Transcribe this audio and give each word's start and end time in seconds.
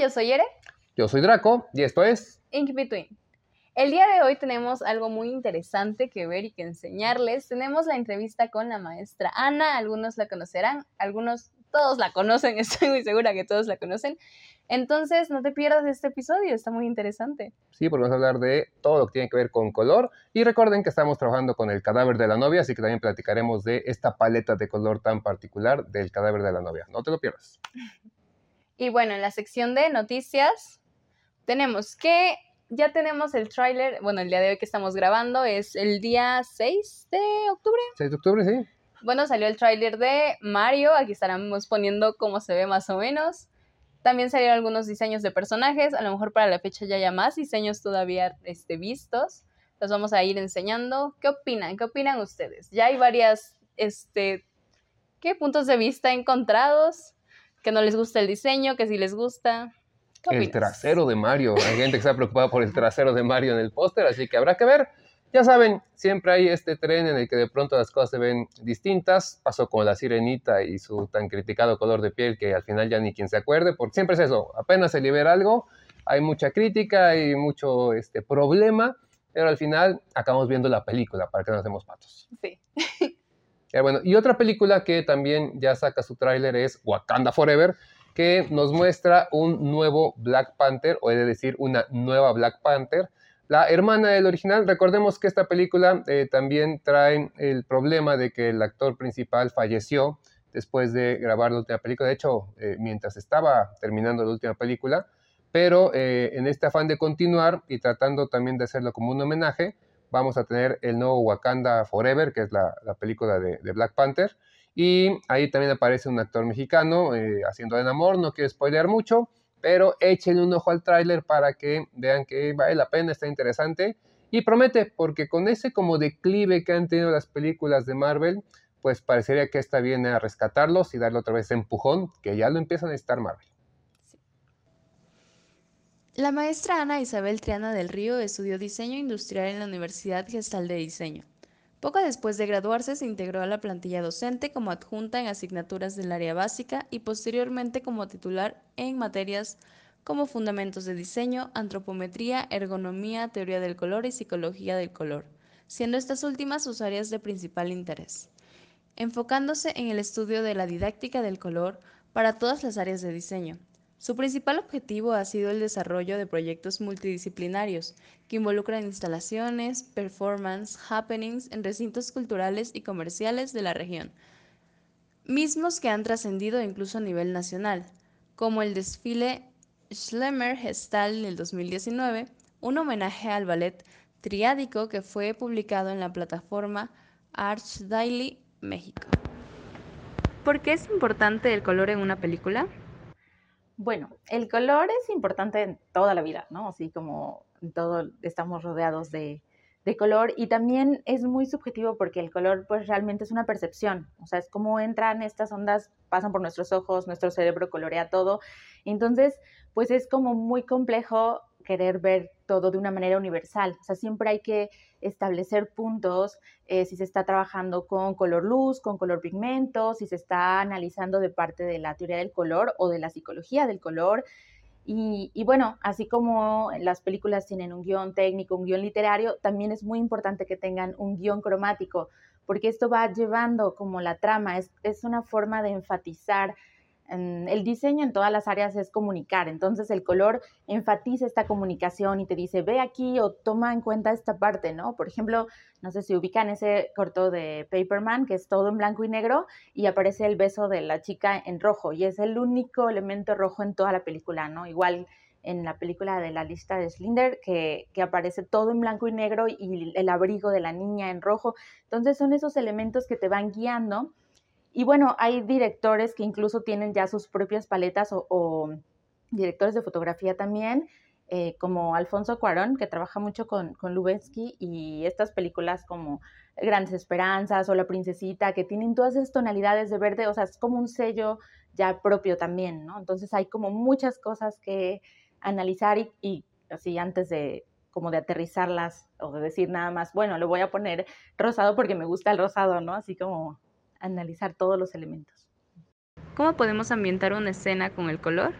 yo 0.00 0.08
soy 0.08 0.32
Ere. 0.32 0.44
Yo 0.96 1.08
soy 1.08 1.20
Draco 1.20 1.66
y 1.74 1.82
esto 1.82 2.02
es 2.02 2.40
Ink 2.52 2.72
Between. 2.72 3.06
El 3.74 3.90
día 3.90 4.06
de 4.06 4.22
hoy 4.22 4.36
tenemos 4.36 4.80
algo 4.80 5.10
muy 5.10 5.30
interesante 5.30 6.08
que 6.08 6.26
ver 6.26 6.46
y 6.46 6.52
que 6.52 6.62
enseñarles. 6.62 7.48
Tenemos 7.48 7.86
la 7.86 7.96
entrevista 7.96 8.50
con 8.50 8.70
la 8.70 8.78
maestra 8.78 9.30
Ana, 9.34 9.76
algunos 9.76 10.16
la 10.16 10.26
conocerán, 10.26 10.86
algunos 10.96 11.52
todos 11.70 11.98
la 11.98 12.12
conocen, 12.12 12.58
estoy 12.58 12.88
muy 12.88 13.02
segura 13.02 13.34
que 13.34 13.44
todos 13.44 13.66
la 13.66 13.76
conocen. 13.76 14.16
Entonces, 14.68 15.28
no 15.28 15.42
te 15.42 15.52
pierdas 15.52 15.84
este 15.84 16.08
episodio, 16.08 16.54
está 16.54 16.70
muy 16.70 16.86
interesante. 16.86 17.52
Sí, 17.70 17.90
porque 17.90 18.04
vamos 18.04 18.12
a 18.12 18.14
hablar 18.14 18.38
de 18.40 18.68
todo 18.80 19.00
lo 19.00 19.06
que 19.06 19.12
tiene 19.12 19.28
que 19.28 19.36
ver 19.36 19.50
con 19.50 19.70
color. 19.70 20.10
Y 20.32 20.44
recuerden 20.44 20.82
que 20.82 20.88
estamos 20.88 21.18
trabajando 21.18 21.56
con 21.56 21.70
el 21.70 21.82
cadáver 21.82 22.16
de 22.16 22.26
la 22.26 22.38
novia, 22.38 22.62
así 22.62 22.74
que 22.74 22.80
también 22.80 23.00
platicaremos 23.00 23.64
de 23.64 23.82
esta 23.84 24.16
paleta 24.16 24.56
de 24.56 24.68
color 24.68 25.00
tan 25.02 25.22
particular 25.22 25.86
del 25.88 26.10
cadáver 26.10 26.42
de 26.42 26.52
la 26.52 26.62
novia. 26.62 26.86
No 26.88 27.02
te 27.02 27.10
lo 27.10 27.18
pierdas. 27.18 27.60
Y 28.80 28.88
bueno, 28.88 29.12
en 29.12 29.20
la 29.20 29.30
sección 29.30 29.74
de 29.74 29.90
noticias 29.90 30.80
tenemos 31.44 31.96
que 31.96 32.34
ya 32.70 32.94
tenemos 32.94 33.34
el 33.34 33.50
tráiler, 33.50 34.00
bueno, 34.00 34.22
el 34.22 34.30
día 34.30 34.40
de 34.40 34.48
hoy 34.48 34.56
que 34.56 34.64
estamos 34.64 34.94
grabando 34.94 35.44
es 35.44 35.76
el 35.76 36.00
día 36.00 36.40
6 36.50 37.08
de 37.10 37.20
octubre. 37.52 37.80
6 37.98 38.10
de 38.10 38.16
octubre, 38.16 38.42
sí. 38.42 38.66
Bueno, 39.02 39.26
salió 39.26 39.48
el 39.48 39.58
tráiler 39.58 39.98
de 39.98 40.38
Mario, 40.40 40.94
aquí 40.94 41.12
estaremos 41.12 41.66
poniendo 41.66 42.14
cómo 42.16 42.40
se 42.40 42.54
ve 42.54 42.66
más 42.66 42.88
o 42.88 42.96
menos. 42.96 43.48
También 44.00 44.30
salieron 44.30 44.56
algunos 44.56 44.86
diseños 44.86 45.20
de 45.20 45.30
personajes, 45.30 45.92
a 45.92 46.00
lo 46.00 46.10
mejor 46.12 46.32
para 46.32 46.46
la 46.46 46.58
fecha 46.58 46.86
ya 46.86 46.96
haya 46.96 47.12
más 47.12 47.34
diseños 47.34 47.82
todavía 47.82 48.38
este, 48.44 48.78
vistos. 48.78 49.44
Los 49.78 49.90
vamos 49.90 50.14
a 50.14 50.24
ir 50.24 50.38
enseñando. 50.38 51.16
¿Qué 51.20 51.28
opinan? 51.28 51.76
¿Qué 51.76 51.84
opinan 51.84 52.18
ustedes? 52.18 52.70
Ya 52.70 52.86
hay 52.86 52.96
varias, 52.96 53.58
este, 53.76 54.46
¿qué 55.20 55.34
puntos 55.34 55.66
de 55.66 55.76
vista 55.76 56.14
encontrados? 56.14 57.14
Que 57.62 57.72
no 57.72 57.82
les 57.82 57.96
gusta 57.96 58.20
el 58.20 58.26
diseño, 58.26 58.76
que 58.76 58.86
sí 58.86 58.98
les 58.98 59.14
gusta. 59.14 59.72
el 60.30 60.50
trasero 60.50 61.06
de 61.06 61.16
Mario. 61.16 61.54
Hay 61.56 61.76
gente 61.76 61.92
que 61.92 61.98
está 61.98 62.14
preocupada 62.14 62.48
por 62.48 62.62
el 62.62 62.72
trasero 62.72 63.12
de 63.12 63.22
Mario 63.22 63.54
en 63.54 63.60
el 63.60 63.72
póster, 63.72 64.06
así 64.06 64.28
que 64.28 64.36
habrá 64.36 64.56
que 64.56 64.64
ver. 64.64 64.88
Ya 65.32 65.44
saben, 65.44 65.80
siempre 65.94 66.32
hay 66.32 66.48
este 66.48 66.76
tren 66.76 67.06
en 67.06 67.16
el 67.16 67.28
que 67.28 67.36
de 67.36 67.48
pronto 67.48 67.76
las 67.76 67.92
cosas 67.92 68.10
se 68.10 68.18
ven 68.18 68.48
distintas. 68.62 69.40
Pasó 69.44 69.68
con 69.68 69.86
la 69.86 69.94
sirenita 69.94 70.64
y 70.64 70.78
su 70.78 71.06
tan 71.06 71.28
criticado 71.28 71.78
color 71.78 72.00
de 72.00 72.10
piel 72.10 72.36
que 72.36 72.52
al 72.52 72.64
final 72.64 72.90
ya 72.90 72.98
ni 72.98 73.14
quien 73.14 73.28
se 73.28 73.36
acuerde, 73.36 73.74
porque 73.74 73.94
siempre 73.94 74.14
es 74.14 74.20
eso, 74.20 74.50
apenas 74.58 74.90
se 74.90 75.00
libera 75.00 75.32
algo, 75.32 75.68
hay 76.04 76.20
mucha 76.20 76.50
crítica, 76.50 77.10
hay 77.10 77.36
mucho 77.36 77.92
este, 77.92 78.22
problema, 78.22 78.96
pero 79.32 79.48
al 79.48 79.56
final 79.56 80.02
acabamos 80.14 80.48
viendo 80.48 80.68
la 80.68 80.84
película 80.84 81.30
para 81.30 81.44
que 81.44 81.52
no 81.52 81.58
hacemos 81.58 81.84
patos. 81.84 82.28
Sí. 82.42 82.58
Eh, 83.72 83.80
bueno, 83.80 84.00
y 84.02 84.14
otra 84.16 84.36
película 84.36 84.82
que 84.82 85.02
también 85.02 85.60
ya 85.60 85.74
saca 85.76 86.02
su 86.02 86.16
tráiler 86.16 86.56
es 86.56 86.80
Wakanda 86.84 87.32
Forever, 87.32 87.76
que 88.14 88.46
nos 88.50 88.72
muestra 88.72 89.28
un 89.30 89.70
nuevo 89.70 90.14
Black 90.16 90.56
Panther, 90.56 90.98
o 91.00 91.10
he 91.10 91.16
de 91.16 91.24
decir, 91.24 91.54
una 91.58 91.86
nueva 91.90 92.32
Black 92.32 92.60
Panther, 92.62 93.08
la 93.46 93.68
hermana 93.68 94.08
del 94.08 94.26
original. 94.26 94.66
Recordemos 94.66 95.18
que 95.18 95.28
esta 95.28 95.46
película 95.46 96.02
eh, 96.06 96.28
también 96.30 96.80
trae 96.82 97.30
el 97.38 97.64
problema 97.64 98.16
de 98.16 98.32
que 98.32 98.50
el 98.50 98.60
actor 98.62 98.96
principal 98.96 99.50
falleció 99.50 100.18
después 100.52 100.92
de 100.92 101.16
grabar 101.16 101.52
la 101.52 101.58
última 101.58 101.78
película, 101.78 102.08
de 102.08 102.14
hecho, 102.14 102.48
eh, 102.58 102.76
mientras 102.80 103.16
estaba 103.16 103.70
terminando 103.80 104.24
la 104.24 104.30
última 104.30 104.54
película, 104.54 105.06
pero 105.52 105.92
en 105.92 106.46
este 106.46 106.66
afán 106.66 106.86
de 106.86 106.96
continuar 106.96 107.62
y 107.66 107.80
tratando 107.80 108.28
también 108.28 108.56
de 108.56 108.64
hacerlo 108.64 108.92
como 108.92 109.10
un 109.10 109.20
homenaje, 109.20 109.74
vamos 110.10 110.36
a 110.36 110.44
tener 110.44 110.78
el 110.82 110.98
nuevo 110.98 111.20
Wakanda 111.20 111.84
Forever, 111.84 112.32
que 112.32 112.42
es 112.42 112.52
la, 112.52 112.74
película 112.98 113.38
de, 113.38 113.58
Black 113.72 113.94
Panther. 113.94 114.36
Y 114.74 115.10
ahí 115.28 115.50
también 115.50 115.72
aparece 115.72 116.08
un 116.08 116.18
actor 116.18 116.46
mexicano 116.46 117.14
eh, 117.14 117.42
haciendo 117.48 117.78
el 117.78 117.88
amor, 117.88 118.18
no 118.18 118.32
quiero 118.32 118.48
spoilear 118.48 118.88
mucho, 118.88 119.28
pero 119.60 119.96
échenle 120.00 120.42
un 120.42 120.52
ojo 120.52 120.70
al 120.70 120.82
tráiler 120.82 121.22
para 121.22 121.54
que 121.54 121.86
vean 121.92 122.24
que 122.24 122.52
vale 122.52 122.74
la 122.74 122.88
pena, 122.88 123.12
está 123.12 123.26
interesante. 123.26 123.96
Y 124.30 124.42
promete, 124.42 124.86
porque 124.86 125.28
con 125.28 125.48
ese 125.48 125.72
como 125.72 125.98
declive 125.98 126.64
que 126.64 126.72
han 126.72 126.86
tenido 126.86 127.10
las 127.10 127.26
películas 127.26 127.84
de 127.84 127.94
Marvel, 127.94 128.44
pues 128.80 129.02
parecería 129.02 129.48
que 129.48 129.58
esta 129.58 129.80
viene 129.80 130.08
a 130.08 130.18
rescatarlos 130.18 130.94
y 130.94 130.98
darle 130.98 131.18
otra 131.18 131.34
vez 131.34 131.50
empujón, 131.50 132.10
que 132.22 132.36
ya 132.36 132.48
lo 132.48 132.58
empiezan 132.58 132.88
a 132.88 132.92
necesitar 132.92 133.20
Marvel. 133.20 133.46
La 136.20 136.32
maestra 136.32 136.82
Ana 136.82 137.00
Isabel 137.00 137.40
Triana 137.40 137.72
del 137.72 137.88
Río 137.88 138.18
estudió 138.18 138.58
diseño 138.58 138.98
industrial 138.98 139.48
en 139.48 139.58
la 139.58 139.64
Universidad 139.64 140.28
Gestal 140.28 140.68
de 140.68 140.74
Diseño. 140.74 141.24
Poco 141.80 141.98
después 141.98 142.36
de 142.36 142.46
graduarse 142.46 142.94
se 142.94 143.06
integró 143.06 143.40
a 143.40 143.46
la 143.46 143.62
plantilla 143.62 144.02
docente 144.02 144.52
como 144.52 144.70
adjunta 144.70 145.18
en 145.18 145.28
asignaturas 145.28 145.96
del 145.96 146.12
área 146.12 146.34
básica 146.34 146.86
y 146.90 146.98
posteriormente 146.98 147.80
como 147.80 148.06
titular 148.06 148.62
en 148.76 148.98
materias 148.98 149.56
como 150.04 150.26
fundamentos 150.26 150.84
de 150.84 150.94
diseño, 150.94 151.50
antropometría, 151.54 152.46
ergonomía, 152.50 153.28
teoría 153.28 153.58
del 153.58 153.76
color 153.76 154.04
y 154.04 154.12
psicología 154.12 154.76
del 154.76 154.92
color, 154.92 155.24
siendo 155.68 155.96
estas 155.96 156.22
últimas 156.22 156.64
sus 156.64 156.82
áreas 156.82 157.08
de 157.08 157.18
principal 157.18 157.72
interés, 157.72 158.28
enfocándose 158.96 159.72
en 159.74 159.88
el 159.88 159.98
estudio 159.98 160.42
de 160.42 160.54
la 160.54 160.66
didáctica 160.66 161.22
del 161.22 161.38
color 161.38 161.80
para 162.12 162.38
todas 162.38 162.62
las 162.62 162.76
áreas 162.76 163.00
de 163.00 163.10
diseño, 163.10 163.58
su 164.00 164.16
principal 164.16 164.58
objetivo 164.58 165.12
ha 165.12 165.26
sido 165.26 165.50
el 165.50 165.60
desarrollo 165.60 166.16
de 166.16 166.26
proyectos 166.26 166.80
multidisciplinarios 166.80 167.94
que 168.28 168.36
involucran 168.36 168.84
instalaciones, 168.84 169.82
performance, 169.82 170.78
happenings 170.88 171.52
en 171.52 171.62
recintos 171.62 172.10
culturales 172.10 172.70
y 172.72 172.80
comerciales 172.80 173.52
de 173.52 173.60
la 173.60 173.74
región, 173.74 174.10
mismos 175.26 175.80
que 175.80 175.90
han 175.90 176.02
trascendido 176.02 176.62
incluso 176.62 176.96
a 176.96 177.02
nivel 177.02 177.34
nacional, 177.34 177.84
como 178.36 178.62
el 178.62 178.72
desfile 178.72 179.42
Schlemmer 179.92 180.56
Gestal 180.56 181.18
en 181.18 181.24
el 181.26 181.36
2019, 181.36 182.26
un 182.62 182.78
homenaje 182.78 183.28
al 183.28 183.44
ballet 183.44 183.84
triádico 184.22 184.88
que 184.88 185.02
fue 185.02 185.34
publicado 185.34 185.90
en 185.90 186.00
la 186.00 186.10
plataforma 186.10 186.90
Arch 187.34 187.80
Daily 187.80 188.38
México. 188.62 189.06
¿Por 190.42 190.62
qué 190.62 190.72
es 190.72 190.88
importante 190.88 191.52
el 191.52 191.62
color 191.62 191.90
en 191.90 191.98
una 191.98 192.16
película? 192.16 192.66
Bueno, 193.82 194.10
el 194.28 194.46
color 194.46 194.88
es 194.90 195.08
importante 195.08 195.62
en 195.62 195.78
toda 195.92 196.12
la 196.12 196.20
vida, 196.20 196.46
¿no? 196.50 196.68
Así 196.68 196.90
como 196.90 197.46
todo 197.74 198.10
estamos 198.20 198.62
rodeados 198.62 199.10
de, 199.10 199.42
color 199.98 200.34
y 200.36 200.48
también 200.48 201.02
es 201.06 201.24
muy 201.24 201.46
subjetivo 201.46 201.96
porque 201.96 202.20
el 202.20 202.30
color 202.30 202.66
pues 202.68 202.86
realmente 202.86 203.24
es 203.24 203.32
una 203.32 203.46
percepción, 203.46 204.08
o 204.22 204.26
sea, 204.26 204.38
es 204.38 204.50
como 204.50 204.78
entran 204.78 205.22
estas 205.22 205.50
ondas, 205.50 205.90
pasan 206.10 206.30
por 206.30 206.42
nuestros 206.42 206.72
ojos, 206.72 207.06
nuestro 207.06 207.30
cerebro 207.30 207.70
colorea 207.70 208.10
todo, 208.10 208.40
entonces 208.84 209.40
pues 209.72 209.90
es 209.90 210.06
como 210.08 210.34
muy 210.34 210.62
complejo 210.62 211.40
querer 211.64 211.98
ver 211.98 212.30
todo 212.46 212.70
de 212.70 212.78
una 212.78 212.90
manera 212.90 213.16
universal. 213.16 213.76
O 213.80 213.84
sea, 213.84 213.94
siempre 213.94 214.30
hay 214.30 214.40
que 214.40 214.70
establecer 215.00 215.70
puntos 215.70 216.38
eh, 216.66 216.84
si 216.84 216.96
se 216.96 217.04
está 217.04 217.24
trabajando 217.24 217.86
con 217.86 218.14
color 218.14 218.44
luz, 218.44 218.80
con 218.80 218.98
color 218.98 219.20
pigmento, 219.20 219.94
si 219.94 220.06
se 220.06 220.16
está 220.16 220.60
analizando 220.60 221.20
de 221.20 221.30
parte 221.30 221.64
de 221.64 221.78
la 221.78 221.94
teoría 221.94 222.18
del 222.18 222.32
color 222.32 222.74
o 222.78 222.88
de 222.88 222.98
la 222.98 223.10
psicología 223.10 223.66
del 223.66 223.80
color. 223.80 224.24
Y, 224.92 225.44
bueno, 225.44 225.78
así 225.82 226.08
como 226.08 226.70
las 226.80 227.00
películas 227.00 227.46
tienen 227.46 227.72
un 227.72 227.82
guion 227.82 228.12
técnico, 228.12 228.56
un 228.56 228.64
guion 228.64 228.80
literario, 228.80 229.36
también 229.36 229.70
es 229.70 229.84
muy 229.84 230.00
importante 230.00 230.46
que 230.46 230.56
tengan 230.56 230.96
un 230.98 231.16
guion 231.16 231.42
cromático, 231.42 232.08
porque 232.44 232.66
esto 232.66 232.88
va 232.88 233.12
llevando 233.12 233.76
como 233.76 234.00
la 234.00 234.16
trama, 234.16 234.58
es, 234.58 234.72
es 234.82 235.04
una 235.04 235.22
forma 235.22 235.62
de 235.62 235.70
enfatizar 235.70 236.56
el 237.10 237.64
diseño 237.64 238.04
en 238.04 238.12
todas 238.12 238.30
las 238.30 238.46
áreas 238.46 238.76
es 238.76 238.90
comunicar, 238.90 239.48
entonces 239.48 239.90
el 239.90 240.04
color 240.04 240.42
enfatiza 240.68 241.26
esta 241.26 241.46
comunicación 241.46 242.20
y 242.20 242.26
te 242.26 242.36
dice, 242.36 242.62
ve 242.62 242.78
aquí 242.78 243.18
o 243.18 243.32
toma 243.32 243.72
en 243.72 243.80
cuenta 243.80 244.12
esta 244.12 244.38
parte, 244.38 244.74
¿no? 244.74 244.94
Por 244.94 245.08
ejemplo, 245.08 245.48
no 245.82 245.90
sé 245.90 246.02
si 246.02 246.14
ubican 246.14 246.50
ese 246.50 246.92
corto 246.94 247.30
de 247.30 247.66
Paperman, 247.70 248.26
que 248.26 248.34
es 248.34 248.46
todo 248.46 248.68
en 248.68 248.78
blanco 248.78 249.02
y 249.02 249.08
negro, 249.08 249.46
y 249.74 249.86
aparece 249.86 250.24
el 250.26 250.36
beso 250.36 250.68
de 250.68 250.82
la 250.82 251.00
chica 251.00 251.42
en 251.44 251.58
rojo, 251.58 251.92
y 251.92 252.04
es 252.04 252.18
el 252.20 252.38
único 252.38 252.88
elemento 252.88 253.34
rojo 253.34 253.62
en 253.64 253.74
toda 253.74 253.90
la 253.90 254.04
película, 254.04 254.48
¿no? 254.48 254.66
Igual 254.66 255.06
en 255.42 255.64
la 255.64 255.78
película 255.78 256.20
de 256.20 256.30
la 256.30 256.44
lista 256.44 256.76
de 256.76 256.90
Slinder, 256.90 257.40
que, 257.42 257.88
que, 257.92 258.02
aparece 258.02 258.42
todo 258.42 258.70
en 258.70 258.80
blanco 258.80 259.08
y 259.08 259.12
negro 259.12 259.46
y 259.48 259.92
el 259.96 260.08
abrigo 260.10 260.50
de 260.50 260.60
la 260.60 260.72
niña 260.72 261.10
en 261.10 261.22
rojo. 261.22 261.54
Entonces 261.84 262.18
son 262.18 262.34
esos 262.34 262.56
elementos 262.56 263.06
que 263.06 263.16
te 263.16 263.28
van 263.28 263.50
guiando 263.50 264.12
y 264.72 264.84
bueno, 264.84 265.16
hay 265.18 265.40
directores 265.42 266.14
que 266.14 266.22
incluso 266.22 266.62
tienen 266.62 266.94
ya 266.94 267.06
sus 267.06 267.28
propias 267.28 267.66
paletas 267.66 268.10
o, 268.12 268.70
directores 269.30 269.74
de 269.74 269.82
fotografía 269.82 270.36
también, 270.36 270.88
eh, 271.28 271.56
como 271.58 271.94
Alfonso 271.94 272.38
Cuarón, 272.40 272.76
que 272.76 272.88
trabaja 272.88 273.20
mucho 273.20 273.46
con, 273.46 273.74
con 273.74 273.94
Lubensky 273.94 274.56
y 274.58 275.06
estas 275.06 275.30
películas 275.30 275.84
como 275.84 276.20
Grandes 276.56 276.92
Esperanzas 276.92 277.68
o 277.68 277.74
La 277.74 277.86
Princesita, 277.86 278.52
que 278.52 278.64
tienen 278.64 278.94
todas 278.96 279.14
esas 279.14 279.30
tonalidades 279.30 279.90
de 279.90 279.98
verde, 279.98 280.26
o 280.26 280.34
sea, 280.34 280.44
es 280.44 280.58
como 280.58 280.78
un 280.78 280.88
sello 280.88 281.38
ya 281.74 282.02
propio 282.02 282.36
también, 282.36 282.86
¿no? 282.86 282.98
Entonces 282.98 283.32
hay 283.32 283.46
como 283.46 283.70
muchas 283.70 284.18
cosas 284.18 284.58
que 284.58 285.00
analizar 285.40 285.98
y, 285.98 286.12
y 286.20 286.44
así 286.68 286.98
antes 286.98 287.28
de 287.28 287.64
como 287.92 288.10
de 288.10 288.18
aterrizarlas 288.18 289.08
o 289.18 289.32
de 289.32 289.40
decir 289.40 289.68
nada 289.68 289.90
más, 289.90 290.12
bueno, 290.12 290.38
le 290.38 290.44
voy 290.44 290.60
a 290.60 290.70
poner 290.70 291.06
rosado 291.36 291.74
porque 291.76 291.94
me 291.94 292.04
gusta 292.04 292.30
el 292.30 292.38
rosado, 292.38 292.80
¿no? 292.80 292.94
Así 292.94 293.16
como 293.16 293.58
analizar 294.00 294.54
todos 294.54 294.78
los 294.78 294.94
elementos. 294.94 295.46
¿Cómo 296.36 296.56
podemos 296.56 296.90
ambientar 296.90 297.32
una 297.32 297.50
escena 297.50 297.90
con 297.90 298.08
el 298.10 298.20
color? 298.20 298.54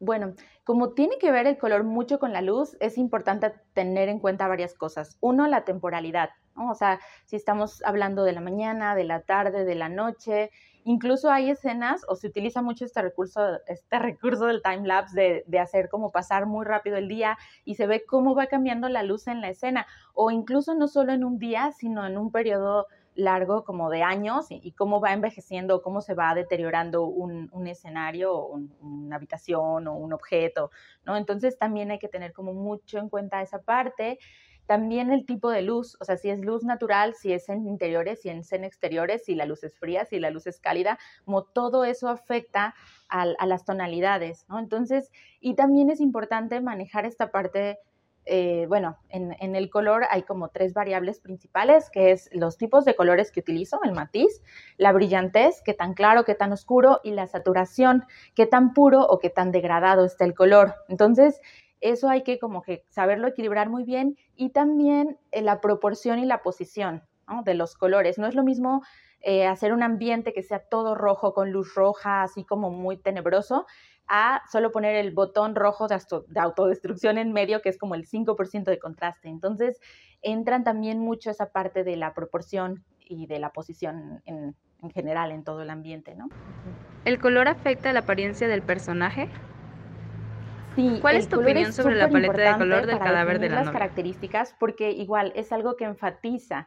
Bueno, 0.00 0.34
como 0.64 0.92
tiene 0.92 1.18
que 1.18 1.30
ver 1.30 1.46
el 1.46 1.56
color 1.58 1.84
mucho 1.84 2.18
con 2.18 2.32
la 2.32 2.42
luz, 2.42 2.76
es 2.80 2.98
importante 2.98 3.52
tener 3.72 4.08
en 4.08 4.18
cuenta 4.18 4.48
varias 4.48 4.74
cosas. 4.74 5.16
Uno, 5.20 5.46
la 5.46 5.64
temporalidad, 5.64 6.30
O 6.56 6.74
sea, 6.74 7.00
si 7.26 7.36
estamos 7.36 7.82
hablando 7.84 8.24
de 8.24 8.32
la 8.32 8.40
mañana, 8.40 8.94
de 8.94 9.04
la 9.04 9.20
tarde, 9.20 9.64
de 9.64 9.74
la 9.74 9.88
noche, 9.88 10.50
incluso 10.84 11.30
hay 11.30 11.50
escenas, 11.50 12.04
o 12.08 12.16
se 12.16 12.26
utiliza 12.26 12.62
mucho 12.62 12.84
este 12.84 13.02
recurso, 13.02 13.40
este 13.66 13.98
recurso 13.98 14.46
del 14.46 14.62
time 14.62 14.86
lapse 14.86 15.20
de, 15.20 15.44
de 15.46 15.58
hacer 15.58 15.88
como 15.88 16.12
pasar 16.12 16.46
muy 16.46 16.64
rápido 16.64 16.96
el 16.96 17.08
día 17.08 17.38
y 17.64 17.74
se 17.74 17.86
ve 17.86 18.04
cómo 18.06 18.34
va 18.34 18.46
cambiando 18.46 18.88
la 18.88 19.02
luz 19.02 19.26
en 19.26 19.40
la 19.40 19.48
escena, 19.48 19.86
o 20.14 20.30
incluso 20.30 20.74
no 20.74 20.86
solo 20.88 21.12
en 21.12 21.24
un 21.24 21.38
día, 21.38 21.72
sino 21.72 22.06
en 22.06 22.18
un 22.18 22.30
periodo 22.30 22.86
largo 23.14 23.64
como 23.64 23.90
de 23.90 24.02
años 24.02 24.46
y, 24.50 24.72
cómo 24.72 25.00
va 25.00 25.12
envejeciendo, 25.12 25.82
cómo 25.82 26.00
se 26.00 26.14
va 26.14 26.34
deteriorando 26.34 27.04
un, 27.04 27.66
escenario, 27.66 28.34
o 28.34 28.60
una 28.80 29.16
habitación 29.16 29.86
o 29.86 29.94
un 29.94 30.12
objeto, 30.12 30.70
¿no? 31.04 31.16
Entonces 31.16 31.58
también 31.58 31.90
hay 31.90 31.98
que 31.98 32.08
tener 32.08 32.32
como 32.32 32.52
mucho 32.52 32.98
en 32.98 33.08
cuenta 33.08 33.42
esa 33.42 33.62
parte. 33.62 34.18
También 34.66 35.12
el 35.12 35.26
tipo 35.26 35.50
de 35.50 35.60
luz, 35.60 35.96
o 36.00 36.04
sea, 36.04 36.16
si 36.16 36.30
es 36.30 36.40
luz 36.40 36.64
natural, 36.64 37.14
si 37.14 37.32
es 37.32 37.48
en 37.50 37.66
interiores, 37.66 38.22
si 38.22 38.30
es 38.30 38.50
en 38.52 38.64
exteriores, 38.64 39.24
si 39.24 39.34
la 39.34 39.44
luz 39.44 39.62
es 39.62 39.78
fría, 39.78 40.06
si 40.06 40.18
la 40.18 40.30
luz 40.30 40.46
es 40.46 40.58
cálida, 40.58 40.98
como 41.24 41.44
todo 41.44 41.84
eso 41.84 42.08
afecta 42.08 42.74
a, 43.10 43.22
a 43.38 43.46
las 43.46 43.64
tonalidades, 43.64 44.46
¿no? 44.48 44.58
Entonces, 44.58 45.12
y 45.38 45.54
también 45.54 45.90
es 45.90 46.00
importante 46.00 46.60
manejar 46.60 47.04
esta 47.04 47.30
parte 47.30 47.78
eh, 48.26 48.66
bueno, 48.68 48.98
en, 49.10 49.34
el 49.54 49.70
color 49.70 50.04
hay 50.10 50.22
como 50.22 50.48
tres 50.48 50.72
variables 50.72 51.20
principales, 51.20 51.90
que 51.90 52.10
es 52.10 52.30
los 52.32 52.56
tipos 52.56 52.84
de 52.84 52.96
colores 52.96 53.30
que 53.30 53.40
utilizo, 53.40 53.80
el 53.84 53.92
matiz, 53.92 54.42
la 54.78 54.92
brillantez, 54.92 55.62
qué 55.64 55.74
tan 55.74 55.94
claro, 55.94 56.24
qué 56.24 56.34
tan 56.34 56.52
oscuro, 56.52 57.00
y 57.04 57.12
la 57.12 57.26
saturación, 57.26 58.04
qué 58.34 58.46
tan 58.46 58.72
puro 58.72 59.00
o 59.02 59.18
qué 59.18 59.30
tan 59.30 59.52
degradado 59.52 60.04
está 60.04 60.24
el 60.24 60.34
color. 60.34 60.74
Entonces, 60.88 61.40
eso 61.80 62.08
hay 62.08 62.22
que 62.22 62.38
como 62.38 62.62
que 62.62 62.84
saberlo 62.88 63.28
equilibrar 63.28 63.68
muy 63.68 63.84
bien 63.84 64.16
y 64.36 64.50
también 64.50 65.18
eh, 65.30 65.42
la 65.42 65.60
proporción 65.60 66.18
y 66.18 66.24
la 66.24 66.42
posición 66.42 67.02
de 67.44 67.54
los 67.54 67.74
colores. 67.74 68.18
No 68.18 68.26
es 68.26 68.34
lo 68.34 68.42
mismo 68.42 68.82
eh, 69.20 69.46
hacer 69.46 69.72
un 69.72 69.82
ambiente 69.82 70.34
que 70.34 70.42
sea 70.42 70.58
todo 70.58 70.94
rojo 70.94 71.32
con 71.32 71.50
luz 71.50 71.74
roja, 71.74 72.22
así 72.22 72.44
como 72.44 72.70
muy 72.70 72.98
tenebroso, 72.98 73.66
a 74.08 74.42
solo 74.50 74.70
poner 74.72 74.96
el 74.96 75.12
botón 75.12 75.54
rojo 75.54 75.86
de, 75.88 75.98
autodestrucción 76.40 77.18
en 77.18 77.32
medio, 77.32 77.62
que 77.62 77.68
es 77.68 77.78
como 77.78 77.94
el 77.94 78.06
5% 78.06 78.64
de 78.64 78.78
contraste. 78.78 79.28
Entonces, 79.28 79.80
entran 80.22 80.64
también 80.64 80.98
mucho 80.98 81.30
esa 81.30 81.50
parte 81.50 81.84
de 81.84 81.96
la 81.96 82.14
proporción 82.14 82.84
y 83.00 83.26
de 83.26 83.38
la 83.38 83.50
posición 83.50 84.22
en, 84.26 84.54
general 84.92 85.32
en 85.32 85.44
todo 85.44 85.62
el 85.62 85.70
ambiente, 85.70 86.14
¿no? 86.14 86.28
¿El 87.04 87.18
color 87.18 87.48
afecta 87.48 87.92
la 87.92 88.00
apariencia 88.00 88.48
del 88.48 88.62
personaje? 88.62 89.28
Sí, 90.74 90.98
¿Cuál 91.00 91.16
es 91.16 91.28
tu 91.28 91.40
opinión 91.40 91.72
sobre 91.72 91.94
la 91.94 92.08
paleta 92.08 92.52
de 92.52 92.58
color 92.58 92.86
del 92.86 92.98
cadáver 92.98 93.38
de 93.38 93.48
la 93.48 93.62
las 93.62 93.70
características, 93.70 94.54
porque 94.58 94.90
igual 94.90 95.32
es 95.36 95.52
algo 95.52 95.76
que 95.76 95.84
enfatiza 95.84 96.66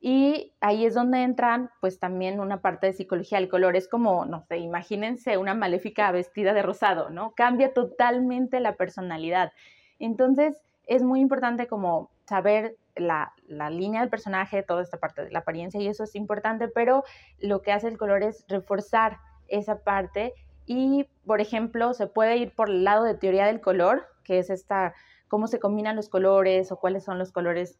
y 0.00 0.54
ahí 0.60 0.84
es 0.84 0.94
donde 0.94 1.22
entran, 1.22 1.70
pues 1.80 1.98
también 1.98 2.38
una 2.38 2.60
parte 2.60 2.86
de 2.86 2.92
psicología 2.92 3.38
del 3.38 3.48
color. 3.48 3.76
Es 3.76 3.88
como, 3.88 4.26
no 4.26 4.42
sé, 4.42 4.58
imagínense 4.58 5.38
una 5.38 5.54
maléfica 5.54 6.10
vestida 6.12 6.52
de 6.52 6.62
rosado, 6.62 7.10
¿no? 7.10 7.32
Cambia 7.34 7.72
totalmente 7.72 8.60
la 8.60 8.76
personalidad. 8.76 9.52
Entonces, 9.98 10.62
es 10.86 11.02
muy 11.02 11.20
importante 11.20 11.66
como 11.66 12.10
saber 12.26 12.76
la, 12.94 13.32
la, 13.48 13.70
línea 13.70 14.00
del 14.00 14.10
personaje, 14.10 14.62
toda 14.62 14.82
esta 14.82 14.98
parte 14.98 15.24
de 15.24 15.30
la 15.30 15.40
apariencia, 15.40 15.80
y 15.80 15.88
eso 15.88 16.04
es 16.04 16.14
importante, 16.14 16.68
pero 16.68 17.04
lo 17.40 17.62
que 17.62 17.72
hace 17.72 17.88
el 17.88 17.98
color 17.98 18.22
es 18.22 18.44
reforzar 18.48 19.18
esa 19.48 19.82
parte. 19.82 20.34
Y, 20.66 21.08
por 21.24 21.40
ejemplo, 21.40 21.94
se 21.94 22.06
puede 22.06 22.36
ir 22.36 22.54
por 22.54 22.68
el 22.68 22.84
lado 22.84 23.04
de 23.04 23.14
teoría 23.14 23.46
del 23.46 23.60
color, 23.60 24.06
que 24.24 24.38
es 24.38 24.50
esta, 24.50 24.94
cómo 25.28 25.46
se 25.46 25.58
combinan 25.58 25.96
los 25.96 26.08
colores 26.08 26.70
o 26.70 26.76
cuáles 26.78 27.04
son 27.04 27.18
los 27.18 27.32
colores 27.32 27.78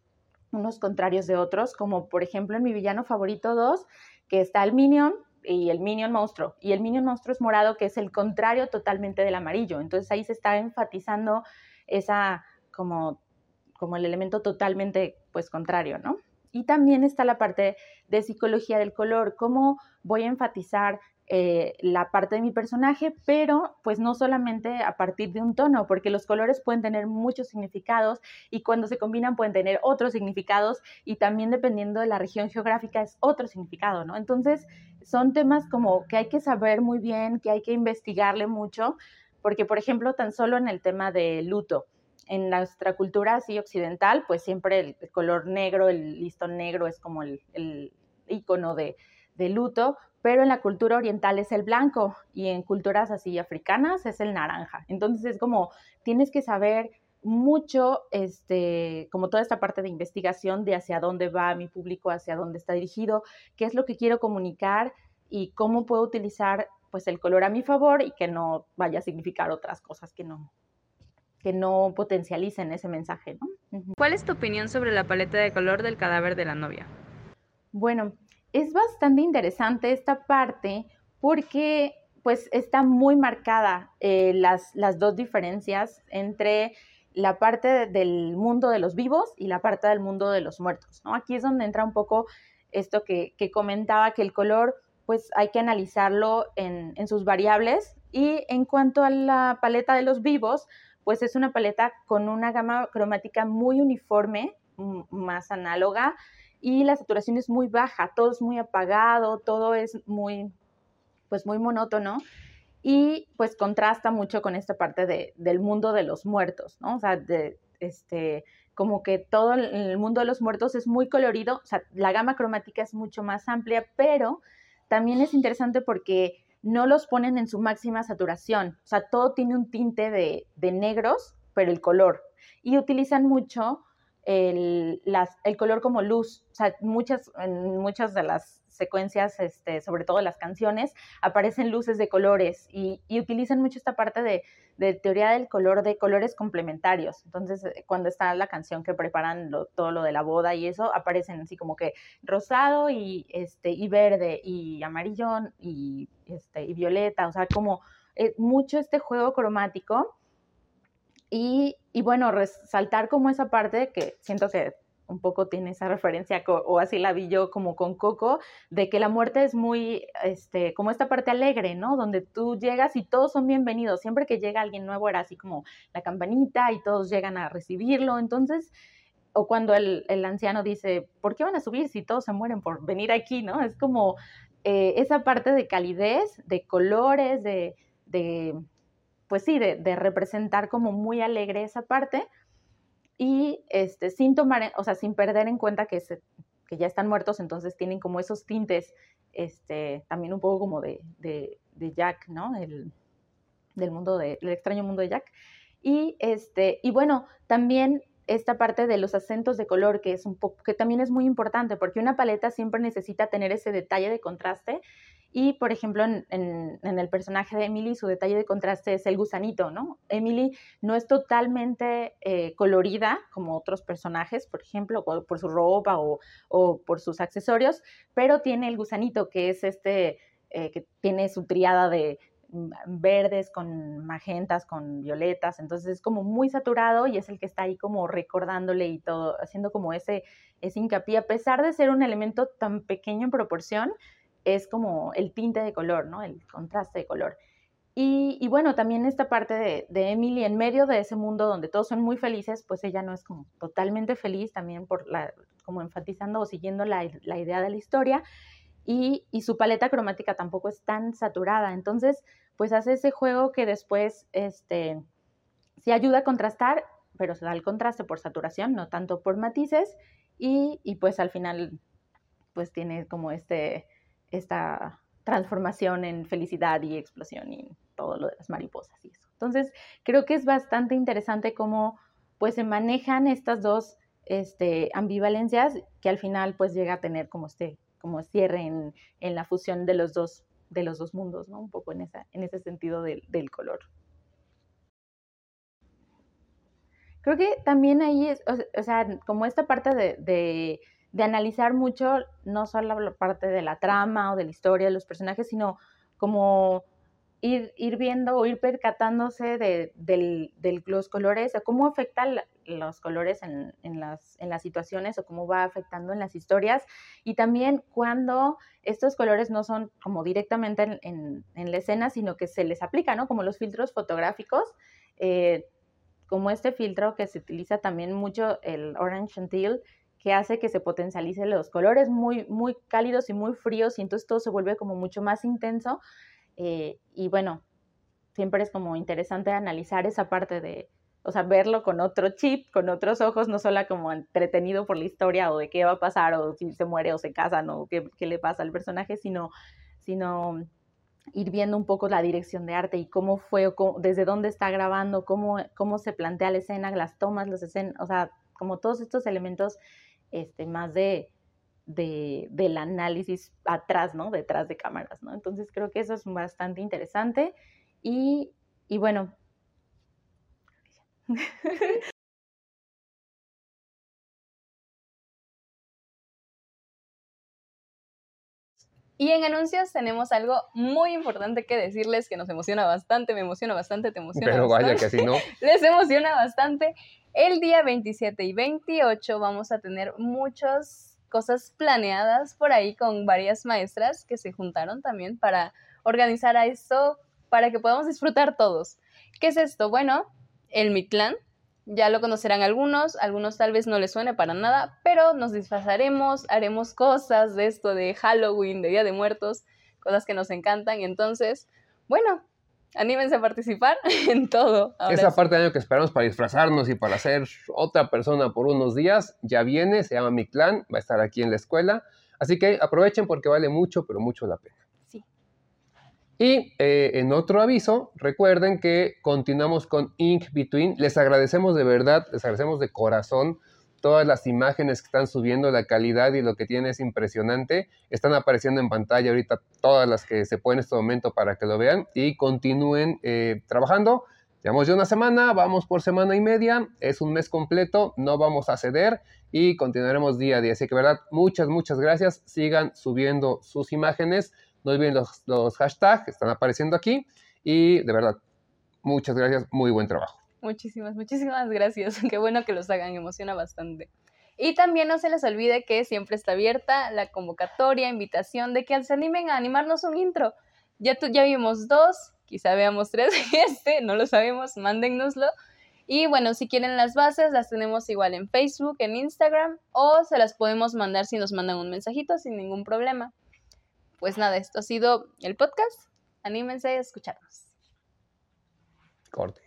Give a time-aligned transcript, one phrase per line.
[0.52, 3.86] unos contrarios de otros, como por ejemplo en mi villano favorito 2,
[4.28, 6.56] que está el Minion y el Minion monstruo.
[6.60, 9.80] Y el Minion monstruo es morado, que es el contrario totalmente del amarillo.
[9.80, 11.44] Entonces ahí se está enfatizando
[11.86, 13.22] esa como,
[13.74, 16.18] como el elemento totalmente pues contrario, ¿no?
[16.52, 17.76] Y también está la parte
[18.08, 23.78] de psicología del color, cómo voy a enfatizar eh, la parte de mi personaje, pero
[23.82, 28.20] pues no solamente a partir de un tono, porque los colores pueden tener muchos significados
[28.48, 33.02] y cuando se combinan pueden tener otros significados y también dependiendo de la región geográfica
[33.02, 34.16] es otro significado, ¿no?
[34.16, 34.68] Entonces
[35.02, 38.96] son temas como que hay que saber muy bien, que hay que investigarle mucho,
[39.42, 41.86] porque por ejemplo tan solo en el tema de luto,
[42.28, 47.24] en nuestra cultura así occidental, pues siempre el, color negro, el listón negro es como
[47.24, 47.92] el,
[48.28, 48.96] icono de
[49.38, 49.96] luto,
[50.26, 54.34] pero en la cultura oriental es el blanco y en culturas así africanas es el
[54.34, 54.84] naranja.
[54.88, 55.70] Entonces es como
[56.02, 56.90] tienes que saber
[57.22, 62.34] mucho, este, como toda esta parte de investigación de hacia dónde va mi público, hacia
[62.34, 63.22] dónde está dirigido,
[63.54, 64.94] qué es lo que quiero comunicar
[65.30, 69.02] y cómo puedo utilizar pues el color a mi favor y que no vaya a
[69.02, 70.50] significar otras cosas que no
[71.38, 73.38] que no potencialicen ese mensaje,
[73.96, 76.88] ¿Cuál es tu opinión sobre la paleta de color del cadáver de la novia?
[77.70, 78.14] Bueno,
[78.52, 80.86] es bastante interesante esta parte
[81.20, 86.74] porque pues está muy marcada eh, las, las dos diferencias entre
[87.12, 91.00] la parte del mundo de los vivos y la parte del mundo de los muertos.
[91.04, 91.14] ¿no?
[91.14, 92.26] Aquí es donde entra un poco
[92.72, 94.74] esto que, comentaba, que el color
[95.06, 97.96] pues hay que analizarlo en, en, sus variables.
[98.10, 100.66] Y en cuanto a la paleta de los vivos,
[101.04, 104.56] pues es una paleta con una gama cromática muy uniforme,
[105.10, 106.16] más análoga,
[106.60, 110.52] y la saturación es muy baja, todo es muy apagado, todo es muy,
[111.28, 112.18] pues muy monótono
[112.82, 116.96] y pues contrasta mucho con esta parte de, del mundo de los muertos, ¿no?
[116.96, 118.44] O sea, de, este,
[118.74, 121.62] como que todo el mundo de los muertos es muy colorido,
[121.94, 124.42] la gama cromática es mucho más amplia, pero
[124.88, 129.56] también es interesante porque no los ponen en su máxima saturación, o sea, todo tiene
[129.56, 132.22] un tinte de, de negros, pero el color,
[132.62, 133.85] y utilizan mucho
[134.26, 136.44] el, las, el color como luz.
[136.52, 140.92] O sea, muchas, en muchas de las secuencias, este, sobre todo las canciones,
[141.22, 144.42] aparecen luces de colores y, y utilizan mucho esta parte de,
[144.76, 147.24] de, teoría del color, de colores complementarios.
[147.24, 150.94] Entonces, eh, cuando está la canción que preparan todo lo de la boda y eso,
[150.94, 155.28] aparecen así como que rosado y, este, y verde y amarillo
[155.58, 157.28] y, este, y violeta.
[157.28, 157.80] O sea, como
[158.14, 160.16] eh, mucho este juego cromático
[161.30, 164.74] y, bueno, resaltar como esa parte que siento que
[165.08, 169.00] un poco tiene esa referencia, o así la vi yo como con Coco, de que
[169.00, 171.96] la muerte es muy, este, como esta parte alegre, ¿no?
[171.96, 174.00] Donde tú llegas y todos son bienvenidos.
[174.00, 178.18] Siempre que llega alguien nuevo era así como la campanita y todos llegan a recibirlo.
[178.18, 178.72] Entonces,
[179.32, 182.84] o cuando el, anciano dice, ¿por qué van a subir si todos se mueren por
[182.84, 183.60] venir aquí, ¿no?
[183.60, 184.16] Es como
[184.64, 187.76] eh, esa parte de calidez, de colores, de,
[188.06, 188.54] de
[189.28, 192.26] pues sí, de, representar como muy alegre esa parte
[193.18, 196.22] y este, sin tomar, o sea, sin perder en cuenta que, se,
[196.66, 198.94] que ya están muertos, entonces tienen como esos tintes,
[199.32, 201.58] este, también un poco como de, de,
[201.94, 202.56] Jack, ¿no?
[202.56, 202.92] El,
[203.74, 205.24] del mundo de, el extraño mundo de Jack.
[205.82, 210.38] Y, este, y bueno, también esta parte de los acentos de color, que es un
[210.64, 214.80] que también es muy importante, porque una paleta siempre necesita tener ese detalle de contraste
[215.32, 219.70] y, por ejemplo, en, el personaje de Emily, su detalle de contraste es el gusanito,
[219.70, 219.98] ¿no?
[220.08, 226.80] Emily no es totalmente eh, colorida como otros personajes, por ejemplo, por su ropa o,
[226.86, 227.82] por sus accesorios,
[228.14, 230.18] pero tiene el gusanito, que es este,
[230.50, 232.18] eh, que tiene su triada de
[232.48, 237.46] mm, verdes con magentas, con violetas, entonces es como muy saturado y es el que
[237.46, 240.22] está ahí como recordándole y todo, haciendo como ese,
[240.62, 243.92] ese hincapié, a pesar de ser un elemento tan pequeño en proporción,
[244.46, 246.22] es como el tinte de color, ¿no?
[246.22, 247.36] El contraste de color.
[247.98, 252.02] Y, bueno, también esta parte de, Emily en medio de ese mundo donde todos son
[252.02, 255.32] muy felices, pues ella no es como totalmente feliz, también por la,
[255.64, 258.22] como enfatizando o siguiendo la, idea de la historia.
[258.84, 261.72] Y, su paleta cromática tampoco es tan saturada.
[261.72, 262.22] Entonces,
[262.56, 265.02] pues hace ese juego que después, este,
[265.78, 266.84] sí ayuda a contrastar,
[267.16, 269.96] pero se da el contraste por saturación, no tanto por matices.
[270.36, 271.80] Y, y pues al final,
[272.52, 273.86] pues tiene como este,
[274.30, 279.28] esta transformación en felicidad y explosión y todo lo de las mariposas y eso.
[279.32, 279.72] Entonces,
[280.04, 281.98] creo que es bastante interesante cómo
[282.38, 287.46] pues se manejan estas dos este, ambivalencias que al final pues llega a tener como
[287.46, 288.94] este como cierre en,
[289.34, 291.58] la fusión de los dos de los dos mundos, ¿no?
[291.58, 293.80] Un poco en, esa, en ese sentido del, color.
[297.22, 300.80] Creo que también ahí es, o, sea, como esta parte de
[301.22, 305.06] analizar mucho no solo la parte de la trama o de la historia de los
[305.06, 305.78] personajes, sino
[306.16, 306.84] como
[307.40, 313.72] ir, ir viendo o ir percatándose de, los colores, o cómo afectan los colores en,
[314.00, 316.84] las, en las situaciones o cómo va afectando en las historias.
[317.24, 322.64] Y también cuando estos colores no son como directamente en, la escena, sino que se
[322.64, 323.28] les aplica, ¿no?
[323.28, 324.74] Como los filtros fotográficos.
[325.18, 325.66] Eh,
[326.26, 329.82] como este filtro que se utiliza también mucho, el Orange and Teal,
[330.26, 334.26] que hace que se potencialicen los colores muy, muy cálidos y muy fríos y entonces
[334.26, 336.00] todo se vuelve como mucho más intenso.
[336.56, 337.62] Eh, y bueno,
[338.32, 340.90] siempre es como interesante analizar esa parte de,
[341.22, 345.04] o sea, verlo con otro chip, con otros ojos, no solo como entretenido por la
[345.04, 347.86] historia o de qué va a pasar o si se muere o se casan o
[347.86, 349.50] qué, qué le pasa al personaje, sino,
[350.00, 350.58] sino
[351.34, 354.72] ir viendo un poco la dirección de arte y cómo fue, o desde dónde está
[354.72, 359.00] grabando, cómo, cómo se plantea la escena, las tomas, las escenas, o sea, como todos
[359.00, 359.78] estos elementos
[360.30, 361.30] este, más de,
[361.86, 364.30] del análisis atrás, ¿no?
[364.30, 365.32] Detrás de cámaras, ¿no?
[365.34, 367.54] Entonces creo que eso es bastante interesante
[368.02, 368.52] y,
[368.88, 369.34] y bueno.
[379.18, 383.72] Y en anuncios tenemos algo muy importante que decirles que nos emociona bastante, me emociona
[383.72, 385.34] bastante, te emociona Pero vaya que si no.
[385.60, 386.94] Les emociona bastante.
[387.32, 393.64] El día 27 y 28 vamos a tener muchas cosas planeadas por ahí con varias
[393.64, 397.18] maestras que se juntaron también para organizar a esto,
[397.48, 398.98] para que podamos disfrutar todos.
[399.40, 399.90] ¿Qué es esto?
[399.90, 400.26] Bueno,
[400.70, 401.36] el Mitlan,
[401.86, 406.44] ya lo conocerán algunos, algunos tal vez no les suene para nada, pero nos disfrazaremos,
[406.48, 409.64] haremos cosas de esto de Halloween, de Día de Muertos,
[410.00, 411.00] cosas que nos encantan.
[411.00, 411.68] Entonces,
[412.08, 412.42] bueno,
[412.96, 413.96] anímense a participar
[414.28, 414.96] en todo.
[415.10, 418.96] Esa parte del año que esperamos para disfrazarnos y para ser otra persona por unos
[418.96, 422.02] días ya viene, se llama Mi Clan, va a estar aquí en la escuela.
[422.38, 424.85] Así que aprovechen porque vale mucho, pero mucho la pena.
[426.38, 430.94] Y eh, en otro aviso, recuerden que continuamos con Ink Between.
[430.98, 433.58] Les agradecemos de verdad, les agradecemos de corazón
[434.02, 437.88] todas las imágenes que están subiendo, la calidad y lo que tiene es impresionante.
[438.10, 441.66] Están apareciendo en pantalla ahorita todas las que se pueden en este momento para que
[441.66, 444.24] lo vean y continúen eh, trabajando.
[444.62, 448.68] Llevamos ya una semana, vamos por semana y media, es un mes completo, no vamos
[448.68, 449.20] a ceder
[449.52, 450.72] y continuaremos día a día.
[450.72, 452.42] Así que, verdad, muchas, muchas gracias.
[452.46, 454.52] Sigan subiendo sus imágenes.
[454.86, 457.26] No olviden los, los hashtags, están apareciendo aquí.
[457.64, 458.36] Y de verdad,
[459.02, 460.38] muchas gracias, muy buen trabajo.
[460.60, 462.20] Muchísimas, muchísimas gracias.
[462.30, 464.08] Qué bueno que los hagan, emociona bastante.
[464.56, 469.02] Y también no se les olvide que siempre está abierta la convocatoria, invitación de que
[469.02, 470.54] se animen a animarnos un intro.
[471.00, 473.34] Ya, ya vimos dos, quizá veamos tres,
[473.68, 475.48] este, no lo sabemos, mándennoslo.
[476.06, 480.38] Y bueno, si quieren las bases, las tenemos igual en Facebook, en Instagram, o se
[480.38, 483.32] las podemos mandar si nos mandan un mensajito sin ningún problema.
[484.18, 486.08] Pues nada, esto ha sido el podcast.
[486.42, 487.66] Anímense a escucharnos.
[489.30, 489.65] Corte.